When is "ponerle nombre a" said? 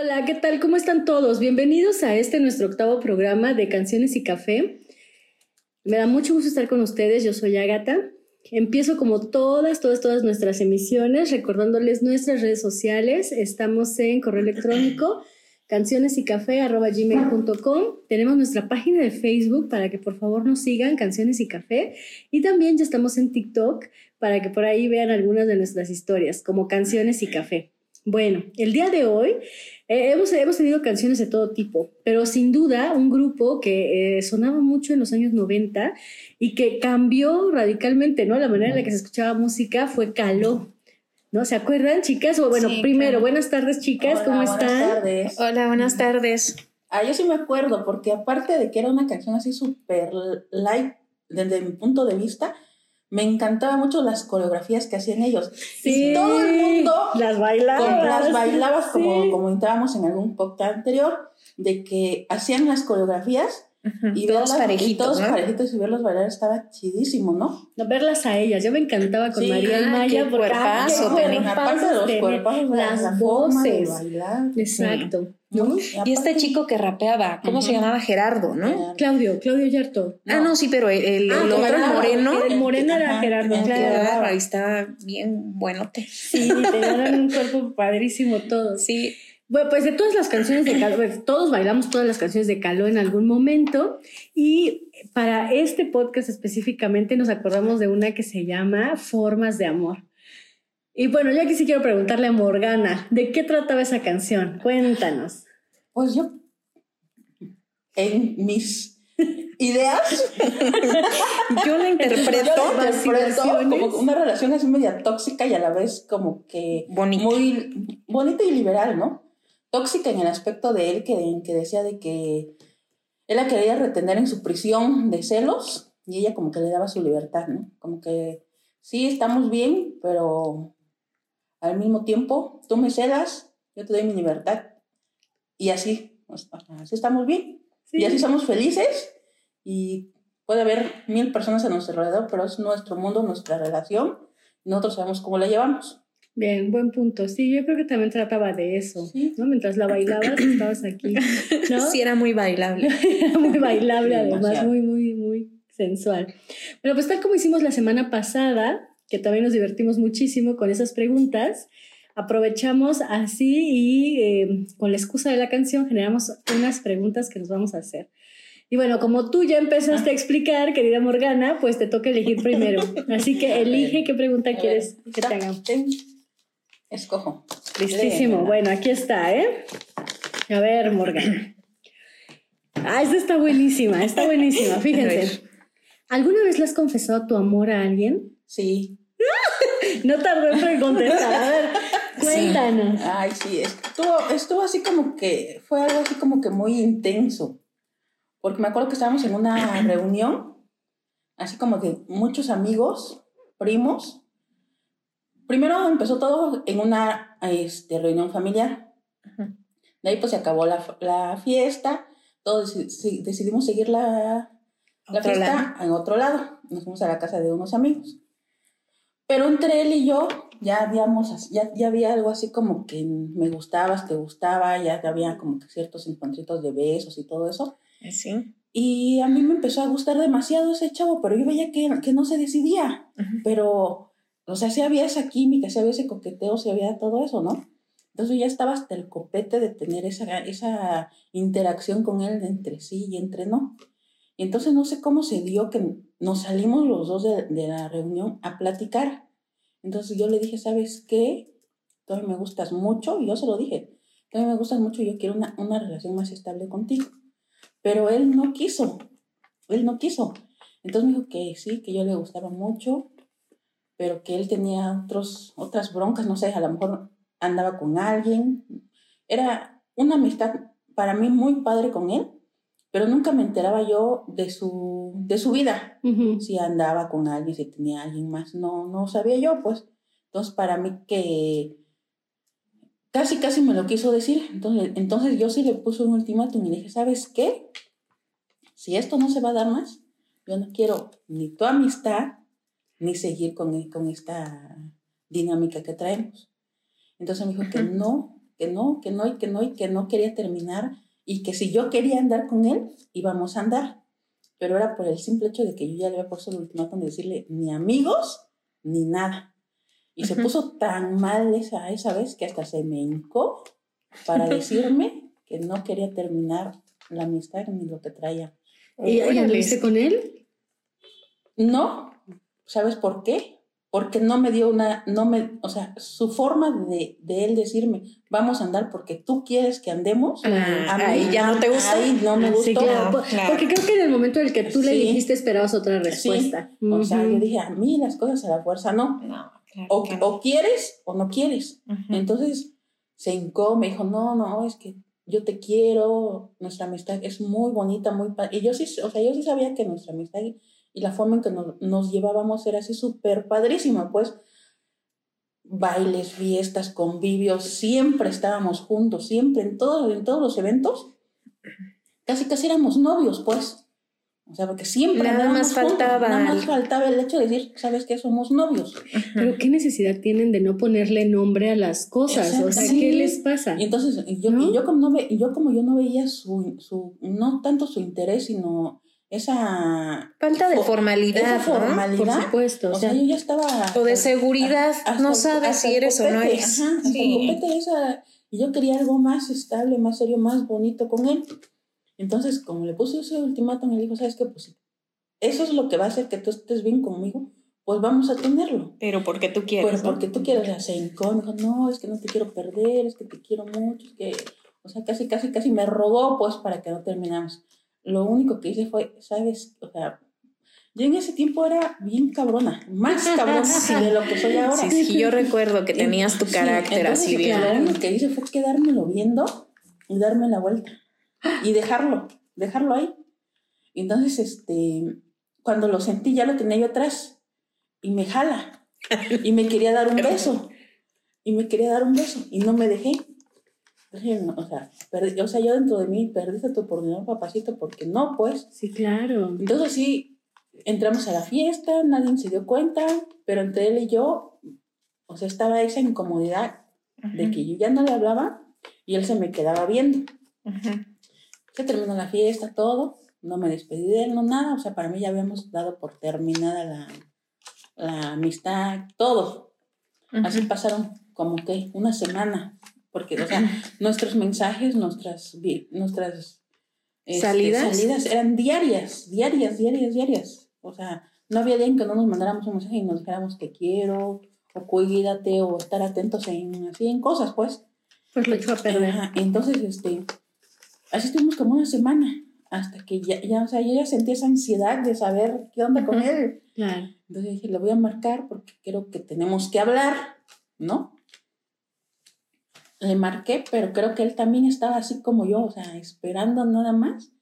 370.78-371.76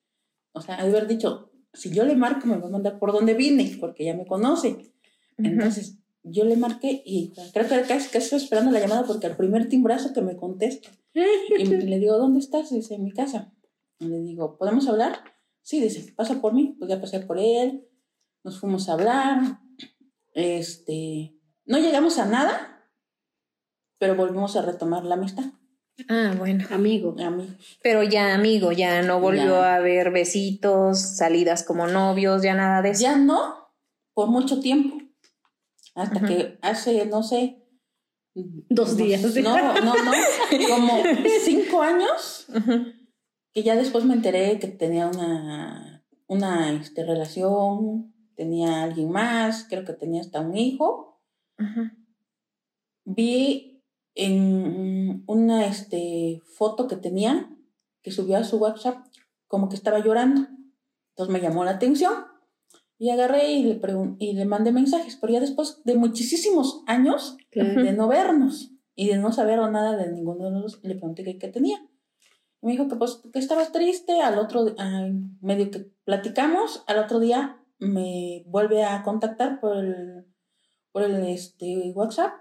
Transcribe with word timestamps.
O 0.53 0.61
sea, 0.61 0.77
haber 0.77 1.07
dicho, 1.07 1.51
si 1.73 1.91
yo 1.91 2.05
le 2.05 2.17
marco, 2.17 2.47
me 2.47 2.59
va 2.59 2.67
a 2.67 2.71
mandar 2.71 2.99
por 2.99 3.13
donde 3.13 3.35
vine, 3.35 3.77
porque 3.81 4.05
ya 4.05 4.15
me 4.15 4.27
conoce. 4.27 4.93
Entonces, 5.39 5.99
yo 6.23 6.45
le 6.45 6.57
marqué 6.57 7.03
y 7.05 7.33
creo 7.53 7.69
que 7.69 7.83
casi, 7.83 8.09
casi 8.09 8.17
estoy 8.19 8.39
esperando 8.39 8.71
la 8.71 8.81
llamada 8.81 9.05
porque 9.05 9.27
al 9.27 9.37
primer 9.37 9.69
timbrazo 9.69 10.13
que 10.13 10.23
me 10.23 10.37
contesta. 10.37 10.91
Y 11.15 11.65
le 11.67 11.99
digo, 11.99 12.19
¿dónde 12.19 12.41
estás? 12.41 12.71
Dice, 12.71 12.95
en 12.95 13.05
mi 13.05 13.13
casa. 13.13 13.53
Y 13.99 14.07
le 14.07 14.21
digo, 14.21 14.59
¿podemos 14.59 14.89
hablar? 14.89 15.21
Sí, 15.63 15.81
dice, 15.81 16.13
pasa 16.17 16.41
por 16.41 16.53
mí. 16.53 16.75
Pues 16.79 16.91
ya 16.91 17.01
pasé 17.01 17.21
por 17.21 17.39
él, 17.39 17.87
nos 18.45 18.59
fuimos 18.61 18.89
a 18.89 18.95
hablar. 18.95 19.61
Este, 20.35 21.37
no 21.65 21.79
llegamos 21.79 22.19
a 22.19 22.27
nada, 22.27 22.76
pero 23.99 24.15
volvimos 24.17 24.57
a 24.57 24.63
retomar 24.63 25.05
la 25.05 25.15
amistad. 25.15 25.45
Ah, 26.09 26.35
bueno. 26.37 26.65
Amigo. 26.71 27.17
A 27.19 27.31
mí. 27.31 27.49
Pero 27.83 28.03
ya 28.03 28.35
amigo, 28.35 28.71
ya 28.73 29.01
no 29.03 29.19
volvió 29.21 29.47
Ya. 29.47 29.73
a 29.73 29.77
haber 29.77 30.11
besitos, 30.11 31.01
salidas 31.17 31.63
como 31.63 31.87
novios, 31.87 32.43
ya 32.43 32.55
nada 32.55 32.83
de 32.83 32.91
eso. 32.91 33.03
Ya 33.03 33.17
no, 33.17 33.71
por 34.13 34.29
mucho 34.29 34.61
tiempo. 34.61 34.99
Hasta 35.95 36.21
que 36.21 36.59
hace, 36.61 37.07
no 37.07 37.23
sé. 37.23 37.63
Dos 38.35 38.89
unos- 38.93 38.97
días. 38.99 39.23
No, 39.37 39.57
no, 39.81 39.95
no. 40.05 40.13
Como 40.69 41.03
cinco 41.45 41.81
años 41.81 42.45
Ujú. 42.55 42.93
que 43.55 43.63
ya 43.63 43.75
después 43.77 44.05
me 44.05 44.13
enteré 44.13 44.59
que 44.59 44.67
tenía 44.69 45.07
una, 45.07 46.05
una 46.27 46.71
este, 46.75 47.03
relación, 47.07 48.13
tenía 48.35 48.83
alguien 48.83 49.11
más, 49.11 49.65
creo 49.71 49.87
que 49.87 49.95
tenía 49.95 50.21
hasta 50.21 50.43
un 50.43 50.55
hijo. 50.55 51.23
Vi 53.07 53.76
en 54.17 55.23
una 55.27 55.67
este, 55.67 56.43
foto 56.57 56.89
que 56.89 56.97
tenía, 56.97 57.51
que 58.03 58.11
subió 58.11 58.39
a 58.39 58.45
su 58.45 58.57
WhatsApp, 58.57 59.07
como 59.47 59.69
que 59.69 59.77
estaba 59.77 60.01
llorando. 60.01 60.49
Entonces 61.11 61.33
me 61.33 61.41
llamó 61.41 61.65
la 61.65 61.73
atención 61.73 62.15
y 62.99 63.11
agarré 63.11 63.53
y 63.53 63.63
le, 63.63 63.81
y 64.19 64.33
le 64.33 64.45
mandé 64.47 64.73
mensajes, 64.73 65.17
pero 65.21 65.35
ya 65.35 65.41
después 65.41 65.83
de 65.85 65.97
muchísimos 65.97 66.83
años 66.87 67.37
Claro. 67.51 67.83
de 67.83 67.93
no 67.93 68.09
vernos 68.09 68.73
y 68.95 69.09
de 69.09 69.19
no 69.19 69.33
saber 69.33 69.59
nada 69.59 69.97
de 69.97 70.11
ninguno 70.11 70.47
de 70.47 70.51
los 70.51 70.63
dos, 70.63 70.81
le 70.83 70.95
pregunté 70.95 71.23
qué, 71.23 71.39
qué 71.39 71.49
tenía. 71.49 71.79
Y 72.63 72.67
me 72.67 72.73
dijo 72.73 72.89
que 72.89 72.97
pues 72.97 73.21
que 73.33 73.39
estabas 73.39 73.73
triste, 73.73 74.23
al 74.23 74.39
otro, 74.39 74.75
ah, 74.79 75.09
medio 75.43 75.71
que 75.71 75.91
platicamos, 76.05 76.85
al 76.87 76.99
otro 76.99 77.21
día 77.21 77.63
me 77.79 78.45
vuelve 78.47 78.85
a 78.85 79.03
contactar 79.03 79.61
por 79.61 79.77
el, 79.77 80.25
por 80.93 81.03
el 81.03 81.23
este, 81.27 81.93
WhatsApp 81.95 82.33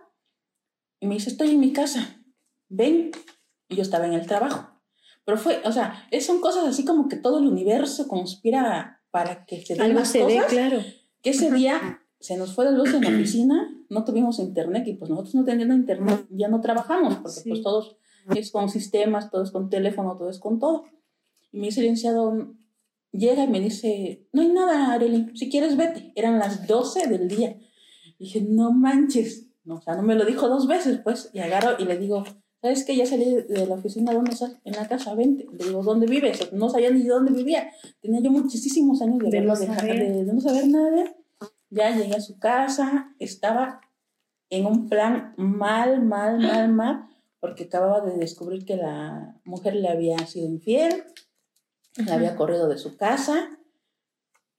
y 1.00 1.08
me 1.08 1.16
dice, 1.16 1.30
estoy 1.30 1.52
en 1.52 1.60
mi 1.60 1.74
casa, 1.74 2.24
ven. 2.70 3.12
Y 3.70 3.76
yo 3.76 3.82
estaba 3.82 4.06
en 4.06 4.14
el 4.14 4.28
trabajo. 4.28 4.70
Pero 5.26 5.38
fue, 5.38 5.62
o 5.66 5.72
sea, 5.72 6.08
son 6.22 6.40
cosas 6.40 6.66
así 6.66 6.86
como 6.86 7.08
que 7.10 7.16
todo 7.16 7.40
el 7.40 7.48
universo 7.48 8.08
conspira 8.08 9.02
para 9.12 9.46
que 9.46 9.66
se 9.66 9.74
den 9.74 9.82
Algo 9.84 10.00
las 10.00 10.10
se 10.12 10.24
ve, 10.24 10.36
cosas 10.36 10.52
claro. 10.52 10.80
que 11.22 11.30
ese 11.32 11.52
día 11.52 12.02
se 12.20 12.38
nos 12.38 12.54
fue 12.54 12.66
la 12.66 12.72
luz 12.72 12.94
en 12.94 13.02
la 13.02 13.10
oficina, 13.10 13.72
no 13.90 14.04
tuvimos 14.04 14.40
internet 14.40 14.84
y 14.88 14.94
pues 14.94 15.10
nosotros 15.10 15.36
no 15.36 15.44
teniendo 15.44 15.74
internet 15.74 16.26
ya 16.30 16.48
no 16.48 16.62
trabajamos 16.62 17.16
porque 17.16 17.40
Sí. 17.42 17.50
pues 17.50 17.62
todos 17.64 17.98
es 18.36 18.52
con 18.52 18.70
sistemas, 18.70 19.32
todo 19.32 19.44
es 19.44 19.52
con 19.52 19.70
teléfono, 19.70 20.18
todo 20.18 20.30
es 20.30 20.40
con 20.40 20.60
todo. 20.60 20.86
Y 21.52 21.58
mi 21.60 21.68
licenciado 21.68 22.54
llega 23.12 23.44
y 23.44 23.48
me 23.48 23.60
dice, 23.60 24.28
no 24.34 24.42
hay 24.42 24.50
nada, 24.50 24.94
Arely, 24.94 25.32
si 25.36 25.50
quieres 25.50 25.78
vete. 25.78 26.12
Eran 26.16 26.38
las 26.40 26.68
12 26.68 27.08
del 27.08 27.28
día. 27.28 27.58
dije, 28.20 28.42
no 28.42 28.72
manches. 28.72 29.48
No, 29.66 29.76
o 29.76 29.82
sea, 29.82 29.96
no 29.96 30.04
me 30.04 30.16
lo 30.16 30.26
dijo 30.26 30.48
dos 30.48 30.68
veces, 30.68 31.00
pues. 31.04 31.30
Y 31.34 31.40
agarro 31.40 31.76
y 31.80 31.86
le 31.86 31.98
digo, 31.98 32.24
¿sabes 32.62 32.84
qué? 32.86 32.96
Ya 32.96 33.06
salí 33.06 33.26
de 33.50 33.66
la 33.68 33.76
oficina, 33.76 34.14
¿dónde 34.14 34.32
estás? 34.32 34.56
En 34.64 34.74
la 34.76 34.88
casa, 34.88 35.14
vente. 35.16 35.46
Le 35.52 35.66
digo, 35.66 35.84
¿dónde 35.84 36.06
vives? 36.08 36.52
No 36.54 36.70
sabía 36.70 36.92
ni 36.92 37.04
dónde 37.04 37.32
vivía. 37.34 37.70
Tenía 38.02 38.22
yo 38.22 38.32
muchísimos 38.32 39.02
años 39.02 39.20
de, 39.20 39.30
De 39.32 39.42
no, 39.42 39.56
saber. 39.56 39.98
de, 40.00 40.24
de 40.24 40.34
no 40.34 40.40
saber 40.40 40.68
nada 40.68 41.02
él. 41.02 41.16
Ya 41.72 41.96
llegué 41.96 42.16
a 42.16 42.22
su 42.22 42.38
casa, 42.40 43.14
estaba 43.20 43.82
en 44.52 44.66
un 44.68 44.88
plan 44.88 45.34
mal, 45.38 46.04
mal, 46.04 46.40
mal, 46.40 46.70
mal, 46.72 47.06
porque 47.40 47.64
acababa 47.64 48.02
de 48.02 48.18
descubrir 48.18 48.66
que 48.66 48.78
la 48.78 49.36
mujer 49.44 49.76
le 49.76 49.90
había 49.90 50.18
sido 50.28 50.46
infiel, 50.48 51.04
la 52.06 52.14
había 52.16 52.36
corrido 52.36 52.68
de 52.70 52.78
su 52.78 52.96
casa. 52.98 53.50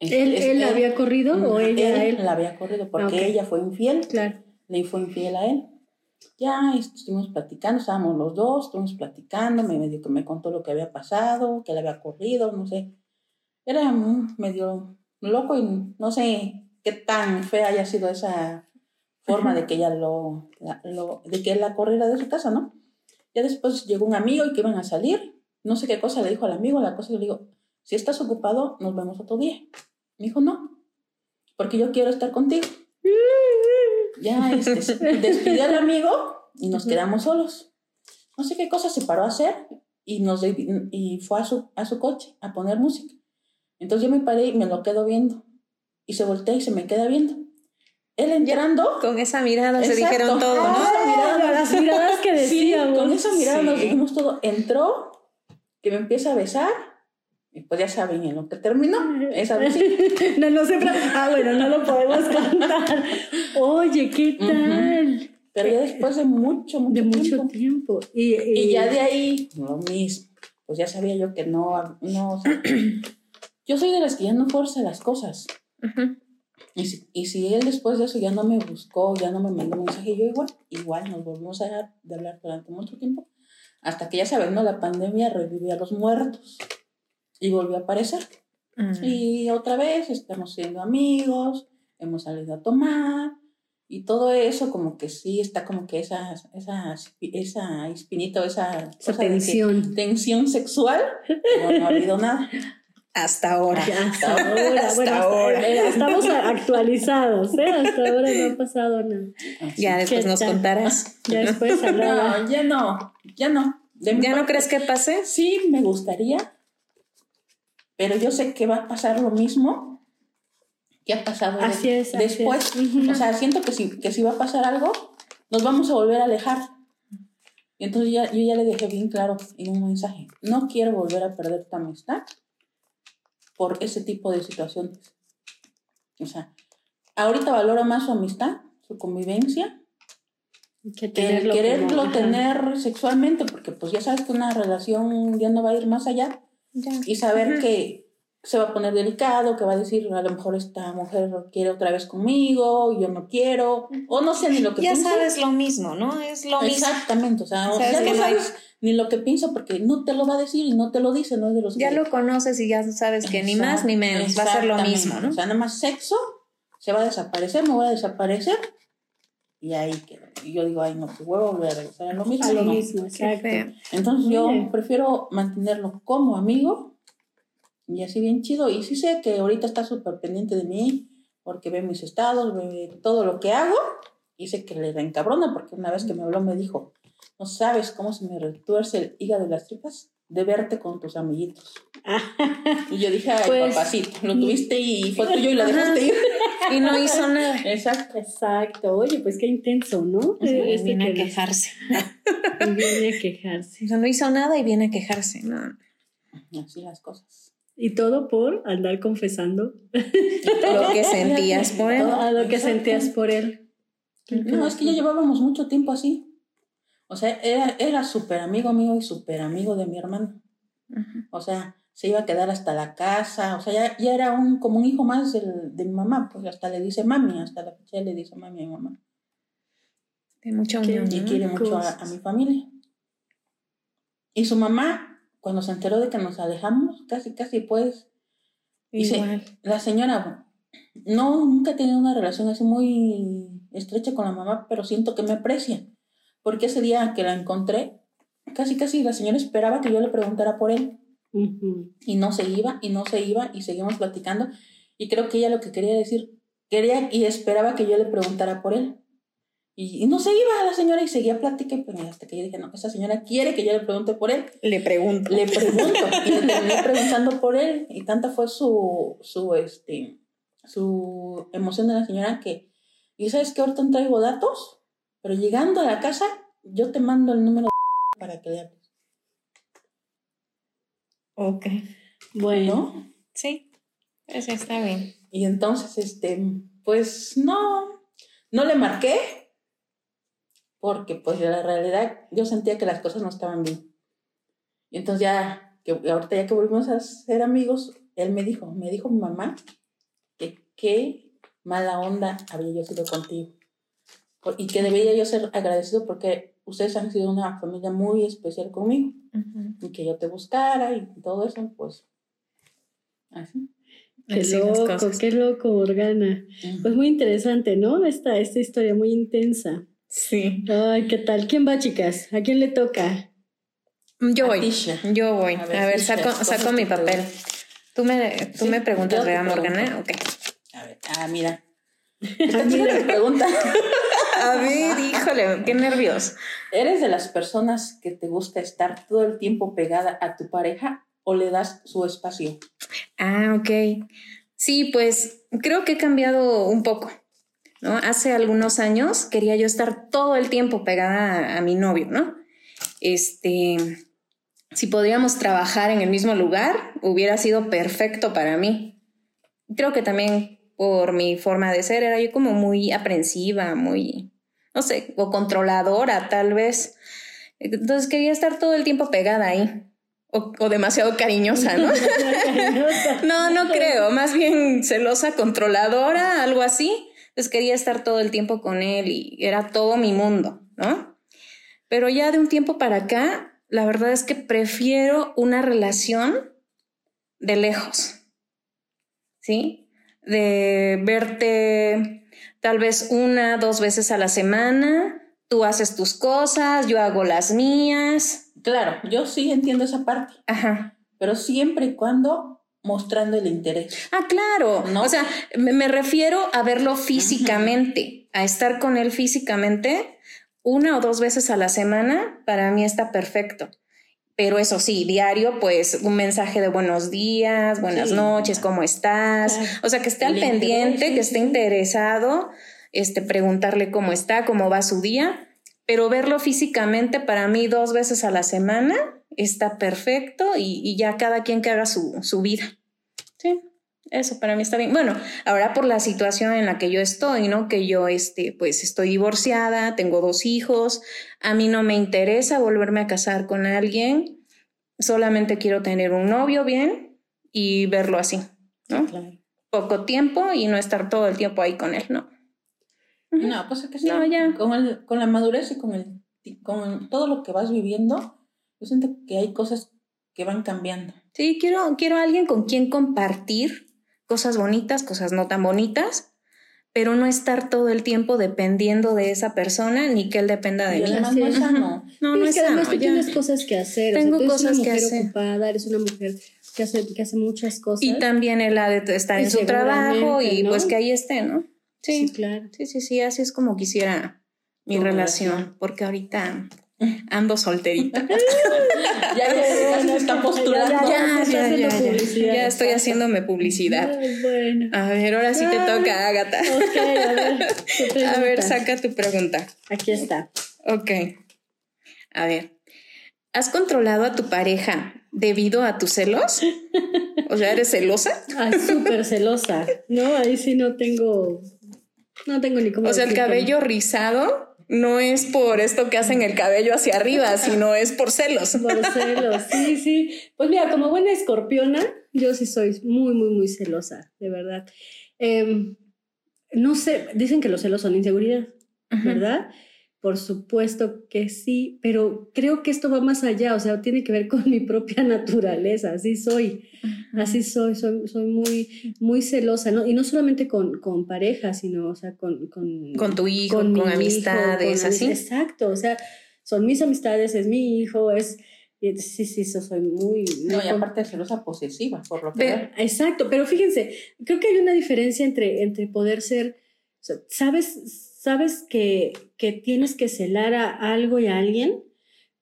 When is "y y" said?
68.12-68.58, 68.34-68.72, 259.74-260.06, 430.56-430.96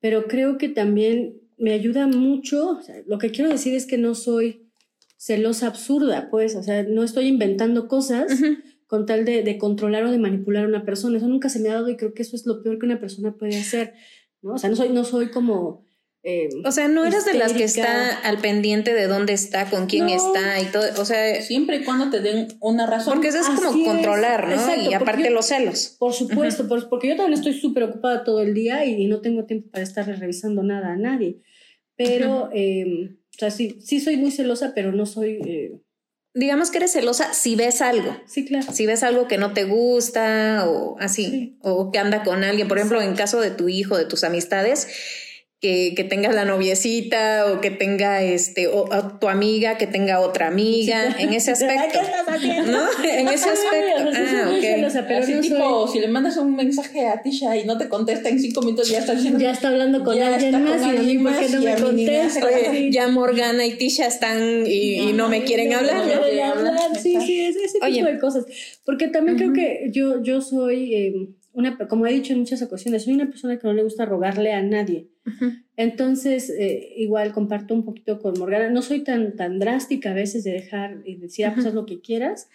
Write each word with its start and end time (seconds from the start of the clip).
pero 0.01 0.29
creo 0.29 0.57
que 0.57 0.71
también 0.71 1.43
me 1.59 1.73
ayuda 1.73 2.07
mucho, 2.07 2.81
lo 3.07 3.19
que 3.19 3.31
quiero 3.31 3.51
decir 3.51 3.75
es 3.75 3.85
que 3.85 3.99
no 3.99 4.15
soy 4.15 4.71
celosa 5.19 5.67
absurda, 5.67 6.31
pues, 6.31 6.57
o 6.57 6.63
sea, 6.63 6.85
no 6.85 7.03
estoy 7.03 7.27
inventando 7.27 7.87
cosas 7.87 8.33
con 8.87 9.05
tal 9.05 9.27
de, 9.27 9.43
de, 9.43 9.59
controlar 9.59 10.05
o 10.05 10.11
de 10.11 10.17
manipular 10.17 10.65
a 10.65 10.69
una 10.69 10.87
persona, 10.87 11.19
eso 11.19 11.29
nunca 11.29 11.51
se 11.51 11.61
me 11.61 11.69
ha 11.69 11.75
dado 11.75 11.91
y 11.91 11.99
creo 11.99 12.15
que 12.15 12.23
eso 12.23 12.35
es 12.35 12.47
lo 12.47 12.63
peor 12.63 12.79
que 12.79 12.87
una 12.87 12.99
persona 12.99 13.37
puede 13.37 13.59
hacer, 13.59 13.93
¿no? 14.41 14.55
O 14.55 14.59
sea, 14.59 14.71
no 14.71 14.77
soy, 14.77 14.89
no 14.89 15.05
soy 15.05 15.29
como 15.29 15.84
eh, 16.27 16.49
o 16.65 16.73
sea, 16.73 16.89
no 16.89 17.05
eres 17.05 17.27
de 17.27 17.35
las 17.35 17.53
que 17.53 17.65
está 17.65 18.17
al 18.21 18.39
pendiente 18.39 18.95
de 18.95 19.07
dónde 19.07 19.35
está, 19.35 19.69
con 19.69 19.87
quién 19.87 20.09
está 20.09 20.59
y 20.59 20.65
todo. 20.65 20.85
O 20.97 21.05
sea, 21.05 21.43
siempre 21.43 21.77
y 21.77 21.85
cuando 21.85 22.09
te 22.09 22.21
den 22.21 22.49
una 22.61 22.87
razón. 22.87 23.13
Porque 23.13 23.29
eso 23.29 23.41
es 23.41 23.47
como 23.49 23.85
controlar, 23.85 24.49
¿no? 24.49 24.75
y 24.75 24.95
aparte 24.95 25.29
los 25.29 25.47
celos. 25.47 25.97
Por 25.99 26.15
supuesto, 26.15 26.67
porque 26.67 27.09
yo 27.09 27.17
también 27.17 27.39
estoy 27.39 27.53
súper 27.53 27.83
ocupada 27.83 28.25
todo 28.25 28.41
el 28.41 28.55
día 28.55 28.87
y, 28.87 29.07
no 29.07 29.21
tengo 29.21 29.45
tiempo 29.45 29.69
para 29.71 29.85
estar 29.85 30.07
revisando 30.07 30.63
nada 30.63 30.93
a 30.93 30.97
nadie. 30.97 31.43
Pero, 31.95 32.49
em, 32.55 33.19
o 33.35 33.39
sea, 33.39 33.51
sí, 33.51 33.79
sí 33.83 34.01
soy 34.01 34.17
muy 34.17 34.31
celosa, 34.31 34.73
pero 34.75 34.93
no 34.93 35.05
soy. 35.05 35.41
Eh, 35.45 35.79
Digamos 36.33 36.71
que 36.71 36.79
eres 36.79 36.93
celosa 36.93 37.35
si 37.35 37.55
ves 37.55 37.83
algo. 37.83 38.17
Sí, 38.27 38.47
claro. 38.47 38.73
Si 38.73 38.87
ves 38.87 39.03
algo 39.03 39.29
que 39.29 39.37
no 39.37 39.53
te 39.53 39.65
gusta 39.65 40.65
o 40.67 40.97
así, 40.99 41.59
o 41.61 41.93
que 41.93 41.99
anda 41.99 42.25
con 42.25 42.45
alguien, 42.45 42.67
por 42.67 42.79
ejemplo, 42.79 43.03
en 43.03 43.15
caso 43.15 43.43
de 43.43 43.51
tu 43.51 43.69
hijo, 43.69 43.99
de 43.99 44.07
tus 44.07 44.25
amistades, 44.25 44.89
que, 45.65 45.95
que, 45.97 46.05
tenga 46.05 46.31
la 46.31 46.45
noviecita 46.45 47.47
o 47.51 47.63
que 47.63 47.71
tenga 47.71 48.23
este 48.23 48.69
o, 48.69 48.87
tu 49.19 49.31
amiga 49.31 49.79
que 49.79 49.87
tenga 49.87 50.21
otra 50.21 50.49
amiga 50.49 51.17
en 51.19 51.33
ese 51.33 51.53
aspecto 51.53 52.01
¿no? 52.67 52.83
en 53.03 53.29
ese 53.29 53.49
aspecto 53.49 54.11
ah, 54.15 54.53
okay. 54.59 54.85
Así 54.85 55.41
tipo 55.41 55.89
si 55.89 56.01
le 56.01 56.09
mandas 56.09 56.37
un 56.37 56.55
mensaje 56.55 57.09
a 57.09 57.23
Tisha 57.23 57.57
y 57.57 57.65
no 57.65 57.79
te 57.79 57.89
contesta 57.89 58.29
en 58.29 58.41
cinco 58.41 58.61
minutos 58.61 58.91
ya 58.91 58.99
está 58.99 59.15
ya 59.15 59.53
está 59.53 59.69
hablando 59.69 60.05
con 60.05 60.21
alguien 60.21 60.63
más 60.63 60.83
y 60.83 60.97
a 60.97 61.01
mí 61.01 61.17
porque 61.17 61.49
no 61.49 61.61
me 61.63 61.75
contesta. 61.77 62.47
ya 62.91 63.09
Morgana 63.09 63.65
y 63.65 63.79
Tisha 63.79 64.07
están 64.07 64.67
y, 64.67 65.15
no, 65.15 65.31
me 65.31 65.45
quieren 65.45 65.73
hablar, 65.73 66.05
¿no? 66.07 66.95
sí 67.01 67.17
sí 67.25 67.41
ese, 67.41 67.65
ese 67.65 67.79
tipo 67.81 68.07
de 68.07 68.19
cosas. 68.19 68.45
Porque 68.85 69.09
también 69.09 69.39
creo 69.39 69.55
que 69.55 69.89
yo 69.91 70.23
yo 70.23 70.43
soy 70.43 70.95
eh, 70.95 71.15
una, 71.55 71.79
como 71.89 72.07
he 72.07 72.13
dicho 72.13 72.33
en 72.33 72.41
muchas 72.41 72.63
ocasiones, 72.63 73.05
soy 73.05 73.15
una 73.15 73.27
persona 73.27 73.59
que 73.59 73.67
no 73.67 73.73
le 73.73 73.83
gusta 73.83 74.05
rogarle 74.05 74.53
a 74.53 74.63
nadie. 74.63 75.09
Entonces, 75.77 76.51
eh, 76.51 76.93
igual 76.97 77.33
comparto 77.33 77.75
un 77.75 77.85
poquito 77.85 78.19
con 78.21 78.39
Morgana. 78.39 78.71
No 78.71 78.83
soy 78.83 79.03
tan, 79.05 79.37
tan 79.37 79.59
drástica 79.59 80.11
a 80.11 80.15
veces 80.15 80.45
de 80.45 80.53
dejar 80.53 81.01
y 81.05 81.17
decir, 81.17 81.47
ah, 81.47 81.53
pues 81.55 81.67
haz 81.67 81.75
lo 81.75 81.87
que 81.87 82.01
quieras, 82.01 82.49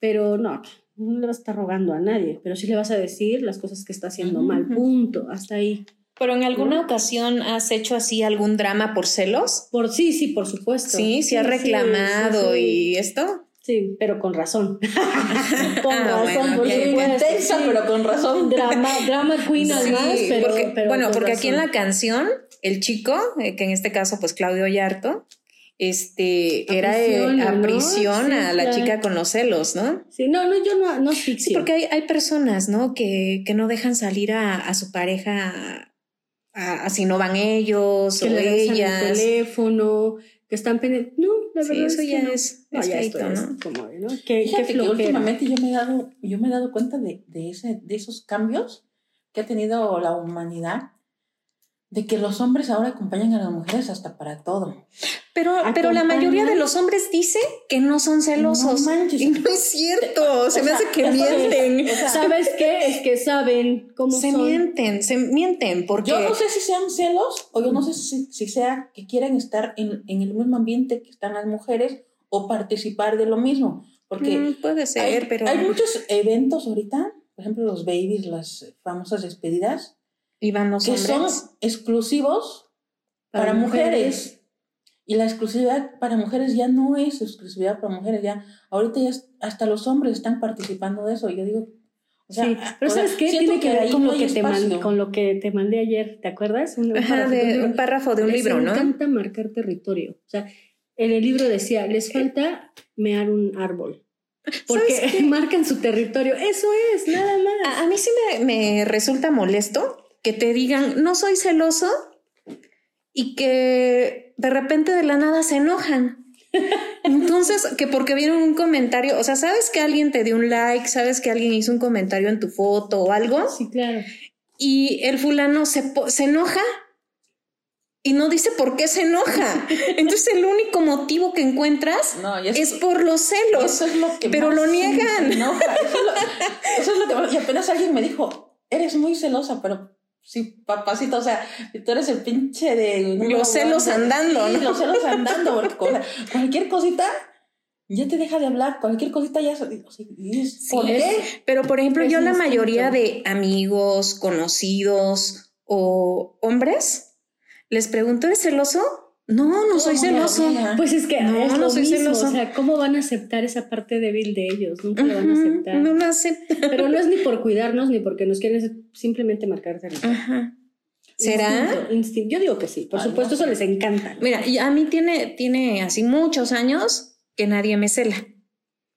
pero 0.00 0.38
no, 0.38 0.62
no 0.96 1.20
le 1.20 1.26
vas 1.26 1.36
a 1.36 1.40
estar 1.40 1.56
rogando 1.56 1.92
a 1.92 2.00
nadie, 2.00 2.40
pero 2.42 2.56
sí 2.56 2.66
le 2.66 2.76
vas 2.76 2.90
a 2.90 2.98
decir 2.98 3.42
las 3.42 3.58
cosas 3.58 3.84
que 3.84 3.92
está 3.92 4.08
haciendo 4.08 4.42
mal, 4.42 4.66
punto, 4.66 5.28
hasta 5.30 5.56
ahí. 5.56 5.84
¿Pero 6.18 6.34
en 6.34 6.44
alguna 6.44 6.80
ocasión 6.80 7.40
has 7.40 7.70
hecho 7.70 7.96
así 7.96 8.22
algún 8.22 8.58
drama 8.58 8.92
por 8.92 9.06
celos? 9.06 9.68
Por 9.70 9.88
sí, 9.88 10.12
sí, 10.12 10.28
por 10.28 10.46
supuesto. 10.46 10.98
Sí, 10.98 11.22
sí, 11.22 11.36
ha 11.36 11.42
reclamado 11.42 12.56
y 12.56 12.96
esto. 12.96 13.39
Sí, 13.62 13.96
pero 13.98 14.18
con 14.18 14.32
razón. 14.32 14.78
con 15.82 15.92
ah, 15.92 16.24
razón, 16.24 16.56
porque 16.56 16.90
intensa, 16.90 17.58
pero 17.64 17.86
con 17.86 18.04
razón. 18.04 18.48
Drama, 18.48 18.88
drama 19.06 19.36
queen 19.46 19.70
además, 19.72 20.18
pero, 20.74 20.88
bueno, 20.88 21.10
porque 21.12 21.32
aquí 21.32 21.48
en 21.48 21.56
la 21.56 21.70
canción, 21.70 22.28
el 22.62 22.80
chico, 22.80 23.14
eh, 23.38 23.56
que 23.56 23.64
en 23.64 23.70
este 23.70 23.92
caso, 23.92 24.18
pues 24.18 24.32
Claudio 24.32 24.66
Yarto, 24.66 25.26
este, 25.78 26.70
era 26.76 26.92
a 27.48 27.62
prisión 27.62 28.32
a 28.32 28.52
la 28.52 28.70
chica 28.70 29.00
con 29.00 29.14
los 29.14 29.28
celos, 29.28 29.76
¿no? 29.76 30.04
Sí, 30.10 30.28
no, 30.28 30.46
no, 30.46 30.62
yo 30.64 30.78
no, 30.78 31.00
no 31.00 31.12
Sí, 31.12 31.52
porque 31.54 31.72
hay, 31.72 31.84
hay 31.90 32.02
personas, 32.02 32.68
¿no? 32.68 32.94
Que, 32.94 33.42
que 33.46 33.54
no 33.54 33.66
dejan 33.66 33.94
salir 33.94 34.32
a, 34.32 34.56
a 34.56 34.74
su 34.74 34.92
pareja 34.92 35.90
así 36.52 37.04
no 37.04 37.18
van 37.18 37.36
ellos 37.36 38.22
o 38.22 38.26
ellas. 38.26 39.02
El 39.02 39.16
teléfono, 39.16 40.16
que 40.50 40.56
están 40.56 40.80
pendientes. 40.80 41.16
No, 41.16 41.28
la 41.54 41.62
verdad 41.62 41.86
eso 41.86 42.02
ya 42.02 42.18
es, 42.18 42.66
no, 42.72 42.82
ya 42.82 42.98
esto 42.98 43.20
¿no? 43.20 43.30
Es 43.30 43.40
como, 43.62 43.88
¿no? 43.88 44.08
Qué, 44.26 44.42
Fíjate 44.42 44.72
que 44.74 44.80
últimamente 44.80 45.46
yo 45.46 45.54
me 45.62 45.70
he 45.70 45.74
dado, 45.74 46.10
yo 46.20 46.38
me 46.38 46.48
he 46.48 46.50
dado 46.50 46.72
cuenta 46.72 46.98
de, 46.98 47.22
de, 47.28 47.50
ese, 47.50 47.80
de 47.80 47.94
esos 47.94 48.24
cambios 48.26 48.84
que 49.32 49.42
ha 49.42 49.46
tenido 49.46 50.00
la 50.00 50.16
humanidad 50.16 50.90
de 51.90 52.06
que 52.06 52.18
los 52.18 52.40
hombres 52.40 52.70
ahora 52.70 52.90
acompañan 52.90 53.34
a 53.34 53.38
las 53.38 53.50
mujeres 53.50 53.90
hasta 53.90 54.16
para 54.16 54.44
todo. 54.44 54.86
Pero, 55.34 55.56
pero 55.74 55.92
la 55.92 56.04
mayoría 56.04 56.44
de 56.44 56.54
los 56.54 56.76
hombres 56.76 57.10
dice 57.10 57.40
que 57.68 57.80
no 57.80 57.98
son 57.98 58.22
celosos. 58.22 58.82
No 58.82 59.08
y 59.10 59.26
no 59.26 59.50
es 59.50 59.60
cierto. 59.60 60.50
se 60.50 60.62
me 60.62 60.70
hace 60.70 60.84
que 60.92 61.10
mienten. 61.10 61.88
¿Sabes 62.12 62.48
qué? 62.56 62.86
Es 62.86 63.00
que 63.02 63.16
saben 63.16 63.92
cómo 63.96 64.12
se 64.12 64.32
mienten, 64.32 65.02
se 65.02 65.16
mienten 65.16 65.86
porque 65.86 66.12
yo 66.12 66.20
no 66.20 66.34
sé 66.34 66.48
si 66.48 66.60
sean 66.60 66.90
celos 66.90 67.48
o 67.52 67.60
yo 67.60 67.72
no 67.72 67.82
sé 67.82 67.92
si, 67.94 68.26
si 68.26 68.46
sea 68.46 68.90
que 68.94 69.06
quieren 69.08 69.36
estar 69.36 69.74
en, 69.76 70.04
en, 70.06 70.22
el 70.22 70.32
mismo 70.34 70.56
ambiente 70.56 71.02
que 71.02 71.10
están 71.10 71.34
las 71.34 71.46
mujeres 71.46 72.02
o 72.28 72.46
participar 72.46 73.18
de 73.18 73.26
lo 73.26 73.36
mismo. 73.36 73.84
Porque 74.06 74.38
mm, 74.38 74.60
puede 74.60 74.86
ser, 74.86 75.28
pero 75.28 75.48
hay 75.48 75.58
muchos 75.58 76.04
eventos 76.08 76.68
ahorita, 76.68 77.12
por 77.34 77.42
ejemplo 77.42 77.64
los 77.64 77.84
babies, 77.84 78.26
las 78.26 78.74
famosas 78.82 79.22
despedidas 79.22 79.96
que 80.40 80.98
son 80.98 81.26
exclusivos 81.60 82.70
para, 83.30 83.52
mujeres. 83.54 84.42
Y 85.06 85.16
la 85.16 85.24
exclusividad 85.24 85.98
para 85.98 86.16
mujeres 86.16 86.54
ya 86.54 86.68
no 86.68 86.96
es 86.96 87.20
exclusividad 87.20 87.80
para 87.80 87.94
mujeres, 87.94 88.22
ya 88.22 88.44
ahorita 88.70 89.00
ya 89.00 89.10
hasta 89.40 89.66
los 89.66 89.86
hombres 89.86 90.14
están 90.14 90.40
participando 90.40 91.04
de 91.04 91.14
eso. 91.14 91.28
Yo 91.30 91.44
digo, 91.44 91.68
o 92.28 92.32
sea, 92.32 92.44
sí, 92.44 92.56
pero 92.78 92.90
¿sabes 92.92 93.16
qué? 93.16 93.28
Tiene 93.28 93.58
que, 93.58 93.70
ver 93.70 93.90
con 93.90 94.06
lo, 94.06 94.16
que 94.16 94.28
te 94.28 94.42
mandé, 94.42 94.78
con 94.78 94.96
lo 94.96 95.10
que 95.10 95.34
te 95.42 95.50
mandé 95.50 95.80
ayer, 95.80 96.20
¿te 96.22 96.28
acuerdas? 96.28 96.78
Un, 96.78 96.92
de, 96.92 97.62
un 97.64 97.74
párrafo 97.74 98.14
de 98.14 98.22
un 98.22 98.30
libro, 98.30 98.60
¿no? 98.60 98.66
Me 98.66 98.70
encanta 98.70 99.08
marcar 99.08 99.48
territorio. 99.48 100.12
O 100.12 100.28
sea, 100.28 100.46
en 100.96 101.10
el 101.10 101.24
libro 101.24 101.48
decía, 101.48 101.86
les 101.88 102.12
falta 102.12 102.72
mear 102.94 103.30
un 103.30 103.58
árbol. 103.58 104.04
Porque 104.68 105.22
marcan 105.24 105.64
su 105.64 105.80
territorio. 105.80 106.34
Eso 106.34 106.68
es, 106.94 107.08
nada 107.08 107.36
más. 107.38 107.78
A, 107.78 107.82
a 107.82 107.86
mí 107.88 107.98
sí 107.98 108.10
me, 108.38 108.44
me 108.44 108.84
resulta 108.84 109.32
molesto 109.32 110.09
que 110.22 110.32
te 110.32 110.52
digan, 110.52 111.02
no 111.02 111.14
soy 111.14 111.36
celoso 111.36 111.88
y 113.12 113.34
que 113.34 114.34
de 114.36 114.50
repente 114.50 114.92
de 114.92 115.02
la 115.02 115.16
nada 115.16 115.42
se 115.42 115.56
enojan. 115.56 116.26
Entonces, 117.04 117.66
que 117.78 117.86
porque 117.86 118.14
vieron 118.14 118.42
un 118.42 118.54
comentario, 118.54 119.18
o 119.18 119.24
sea, 119.24 119.36
sabes 119.36 119.70
que 119.70 119.80
alguien 119.80 120.12
te 120.12 120.24
dio 120.24 120.36
un 120.36 120.48
like, 120.50 120.88
sabes 120.88 121.20
que 121.20 121.30
alguien 121.30 121.52
hizo 121.52 121.72
un 121.72 121.78
comentario 121.78 122.28
en 122.28 122.40
tu 122.40 122.48
foto 122.48 123.02
o 123.02 123.12
algo. 123.12 123.48
Sí, 123.48 123.70
claro. 123.70 124.02
Y 124.58 125.04
el 125.04 125.18
fulano 125.18 125.64
se, 125.64 125.92
se 126.08 126.24
enoja 126.24 126.60
y 128.02 128.14
no 128.14 128.28
dice 128.28 128.50
por 128.52 128.76
qué 128.76 128.88
se 128.88 129.02
enoja. 129.02 129.66
Entonces 129.96 130.28
el 130.34 130.44
único 130.44 130.80
motivo 130.80 131.32
que 131.32 131.42
encuentras 131.42 132.16
es, 132.44 132.74
por 132.74 133.02
los 133.02 133.20
celos. 133.20 133.64
Eso 133.64 133.86
es 133.86 133.96
lo 133.96 134.18
que 134.18 134.30
pero 134.30 134.50
lo 134.50 134.66
niegan. 134.66 135.32
Eso, 135.32 136.92
es 136.92 136.98
lo, 136.98 137.28
que 137.28 137.34
y 137.34 137.38
apenas 137.38 137.68
alguien 137.68 137.92
me 137.92 138.00
dijo, 138.00 138.58
eres 138.70 138.96
muy 138.96 139.14
celosa, 139.14 139.60
pero 139.60 139.90
Sí, 140.22 140.62
papacito, 140.64 141.18
o 141.18 141.22
sea, 141.22 141.44
tú 141.84 141.92
eres 141.92 142.08
el 142.08 142.22
pinche 142.22 142.76
de... 142.76 143.16
Los 143.28 143.48
celos 143.48 143.88
andando, 143.88 144.48
¿no? 144.48 144.58
Los 144.58 144.78
celos 144.78 145.04
andando, 145.04 145.54
porque 145.54 146.00
cualquier 146.32 146.68
cosita 146.68 147.08
ya 147.88 148.06
te 148.06 148.16
deja 148.16 148.38
de 148.38 148.46
hablar, 148.46 148.78
cualquier 148.80 149.10
cosita 149.10 149.40
ya... 149.40 149.56
¿Por 149.58 150.86
qué? 150.86 151.42
Pero, 151.44 151.62
por 151.62 151.80
ejemplo, 151.80 152.04
yo 152.04 152.20
la 152.20 152.34
mayoría 152.34 152.90
de 152.90 153.22
amigos, 153.26 154.14
conocidos 154.14 155.52
o 155.64 156.38
hombres, 156.40 157.18
les 157.68 157.88
pregunto, 157.88 158.26
¿eres 158.26 158.42
celoso? 158.42 159.09
No, 159.30 159.66
no 159.66 159.78
soy 159.78 159.96
celoso. 159.96 160.52
Pues 160.76 160.92
es 160.92 161.06
que 161.06 161.20
no, 161.20 161.56
no 161.56 161.70
soy 161.70 161.86
celoso. 161.86 162.26
O 162.26 162.30
sea, 162.30 162.52
¿cómo 162.52 162.76
van 162.76 162.96
a 162.96 162.98
aceptar 162.98 163.44
esa 163.44 163.68
parte 163.68 164.00
débil 164.00 164.34
de 164.34 164.48
ellos? 164.48 164.84
Nunca 164.84 165.04
lo 165.04 165.14
van 165.14 165.30
a 165.30 165.32
aceptar. 165.32 165.76
No 165.76 165.94
lo 165.94 166.04
aceptan. 166.04 166.58
Pero 166.60 166.88
no 166.88 166.98
es 166.98 167.06
ni 167.06 167.16
por 167.18 167.40
cuidarnos 167.40 167.88
ni 167.90 168.00
porque 168.00 168.26
nos 168.26 168.40
quieren 168.40 168.88
simplemente 168.92 169.46
marcar 169.46 169.80
Ajá. 170.02 170.56
¿Será? 171.16 171.88
Yo 171.90 172.40
digo 172.40 172.58
que 172.58 172.66
sí, 172.66 172.86
por 172.90 173.00
supuesto, 173.00 173.34
eso 173.34 173.46
les 173.46 173.60
encanta. 173.60 174.16
Mira, 174.20 174.46
y 174.46 174.58
a 174.58 174.70
mí 174.70 174.86
tiene, 174.86 175.26
tiene 175.36 175.82
así 175.82 176.02
muchos 176.02 176.50
años 176.50 177.18
que 177.36 177.46
nadie 177.46 177.76
me 177.76 177.88
cela, 177.88 178.16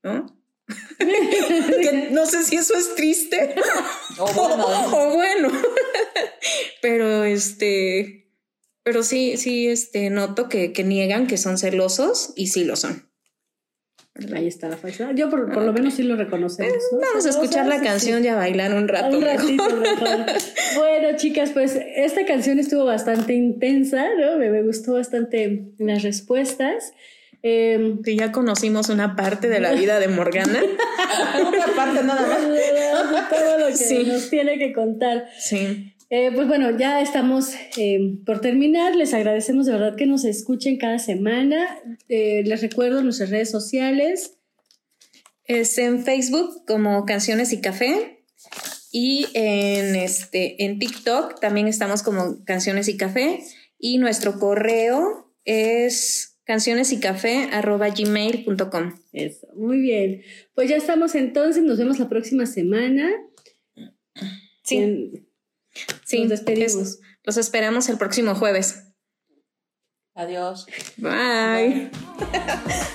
¿no? 0.03 0.25
no 2.11 2.25
sé 2.25 2.43
si 2.43 2.55
eso 2.55 2.73
es 2.75 2.95
triste 2.95 3.53
o 4.17 4.33
bueno, 4.33 4.65
o 4.93 5.13
bueno. 5.13 5.51
pero 6.81 7.25
este 7.25 8.22
pero 8.83 9.03
sí, 9.03 9.37
sí, 9.37 9.67
este, 9.67 10.09
noto 10.09 10.49
que, 10.49 10.71
que 10.73 10.83
niegan 10.83 11.27
que 11.27 11.37
son 11.37 11.57
celosos 11.57 12.33
y 12.35 12.47
sí 12.47 12.63
lo 12.63 12.75
son. 12.75 13.09
Ahí 14.35 14.47
está 14.47 14.69
la 14.69 14.77
falsa. 14.77 15.11
Yo 15.15 15.27
por, 15.31 15.51
por, 15.51 15.63
lo 15.63 15.73
menos 15.73 15.95
sí 15.95 16.03
lo 16.03 16.15
reconocemos. 16.15 16.77
Vamos 16.91 17.25
a 17.25 17.29
escuchar 17.29 17.65
la 17.65 17.81
canción 17.81 18.23
y 18.23 18.27
a 18.27 18.35
bailar 18.35 18.75
un 18.75 18.87
rato. 18.87 19.17
Un 19.17 19.23
ratito 19.23 19.75
mejor. 19.75 20.25
bueno, 20.75 21.17
chicas, 21.17 21.49
pues 21.49 21.79
esta 21.95 22.23
canción 22.25 22.59
estuvo 22.59 22.85
bastante 22.85 23.33
intensa, 23.33 24.05
¿no? 24.19 24.37
Me, 24.37 24.51
me 24.51 24.61
gustó 24.61 24.93
bastante 24.93 25.71
las 25.79 26.03
respuestas. 26.03 26.93
Eh, 27.41 27.95
Que 28.05 28.15
ya 28.15 28.31
conocimos 28.31 28.89
una 28.89 29.15
parte 29.15 29.49
de 29.49 29.59
la 29.59 29.73
vida 29.73 29.99
de 29.99 30.07
Morgana. 30.07 30.61
Una 31.47 31.65
parte 31.75 32.03
nada 32.03 32.21
más. 32.27 33.29
todo 33.29 33.57
lo 33.59 33.67
que 33.67 33.75
Sí. 33.75 34.03
nos 34.05 34.29
tiene 34.29 34.57
que 34.59 34.73
contar. 34.73 35.27
Sí. 35.37 35.92
Eh, 36.15 36.29
pues 36.31 36.47
bueno, 36.47 36.77
ya 36.77 37.01
estamos 37.01 37.55
eh, 37.75 38.19
por 38.23 38.39
terminar. 38.39 38.95
Les 38.95 39.15
agradecemos 39.15 39.65
de 39.65 39.71
verdad 39.71 39.95
que 39.95 40.05
nos 40.05 40.25
escuchen 40.25 40.77
cada 40.77 40.99
semana. 40.99 41.79
Eh, 42.07 42.43
les 42.45 42.61
recuerdo 42.61 43.01
nuestras 43.01 43.31
redes 43.31 43.49
sociales. 43.49 44.37
Es 45.45 45.75
en 45.79 46.03
Facebook 46.03 46.65
como 46.67 47.03
Canciones 47.05 47.51
y 47.51 47.61
Café. 47.61 48.23
Y 48.91 49.25
en, 49.33 49.95
este, 49.95 50.65
en 50.65 50.77
TikTok 50.77 51.39
también 51.39 51.67
estamos 51.67 52.03
como 52.03 52.45
Canciones 52.45 52.87
y 52.89 52.95
Café. 52.95 53.39
Y 53.79 53.97
nuestro 53.97 54.37
correo 54.37 55.33
es 55.45 56.37
cancionesycafé.gmail.com. 56.43 58.93
Eso, 59.13 59.47
muy 59.55 59.79
bien. 59.79 60.21
Pues 60.53 60.69
ya 60.69 60.75
estamos 60.75 61.15
entonces, 61.15 61.63
nos 61.63 61.79
vemos 61.79 61.97
la 61.97 62.07
próxima 62.07 62.45
semana. 62.45 63.09
Sí, 64.61 64.77
En- 64.77 65.32
sí. 66.05 66.19
nos 66.21 66.29
despedimos. 66.29 66.75
es- 66.75 66.99
los 67.23 67.37
esperamos 67.37 67.89
el 67.89 67.97
próximo 67.97 68.35
jueves. 68.35 68.83
Adiós. 70.15 70.65
Bye. 70.97 71.89
Bye. 71.89 72.93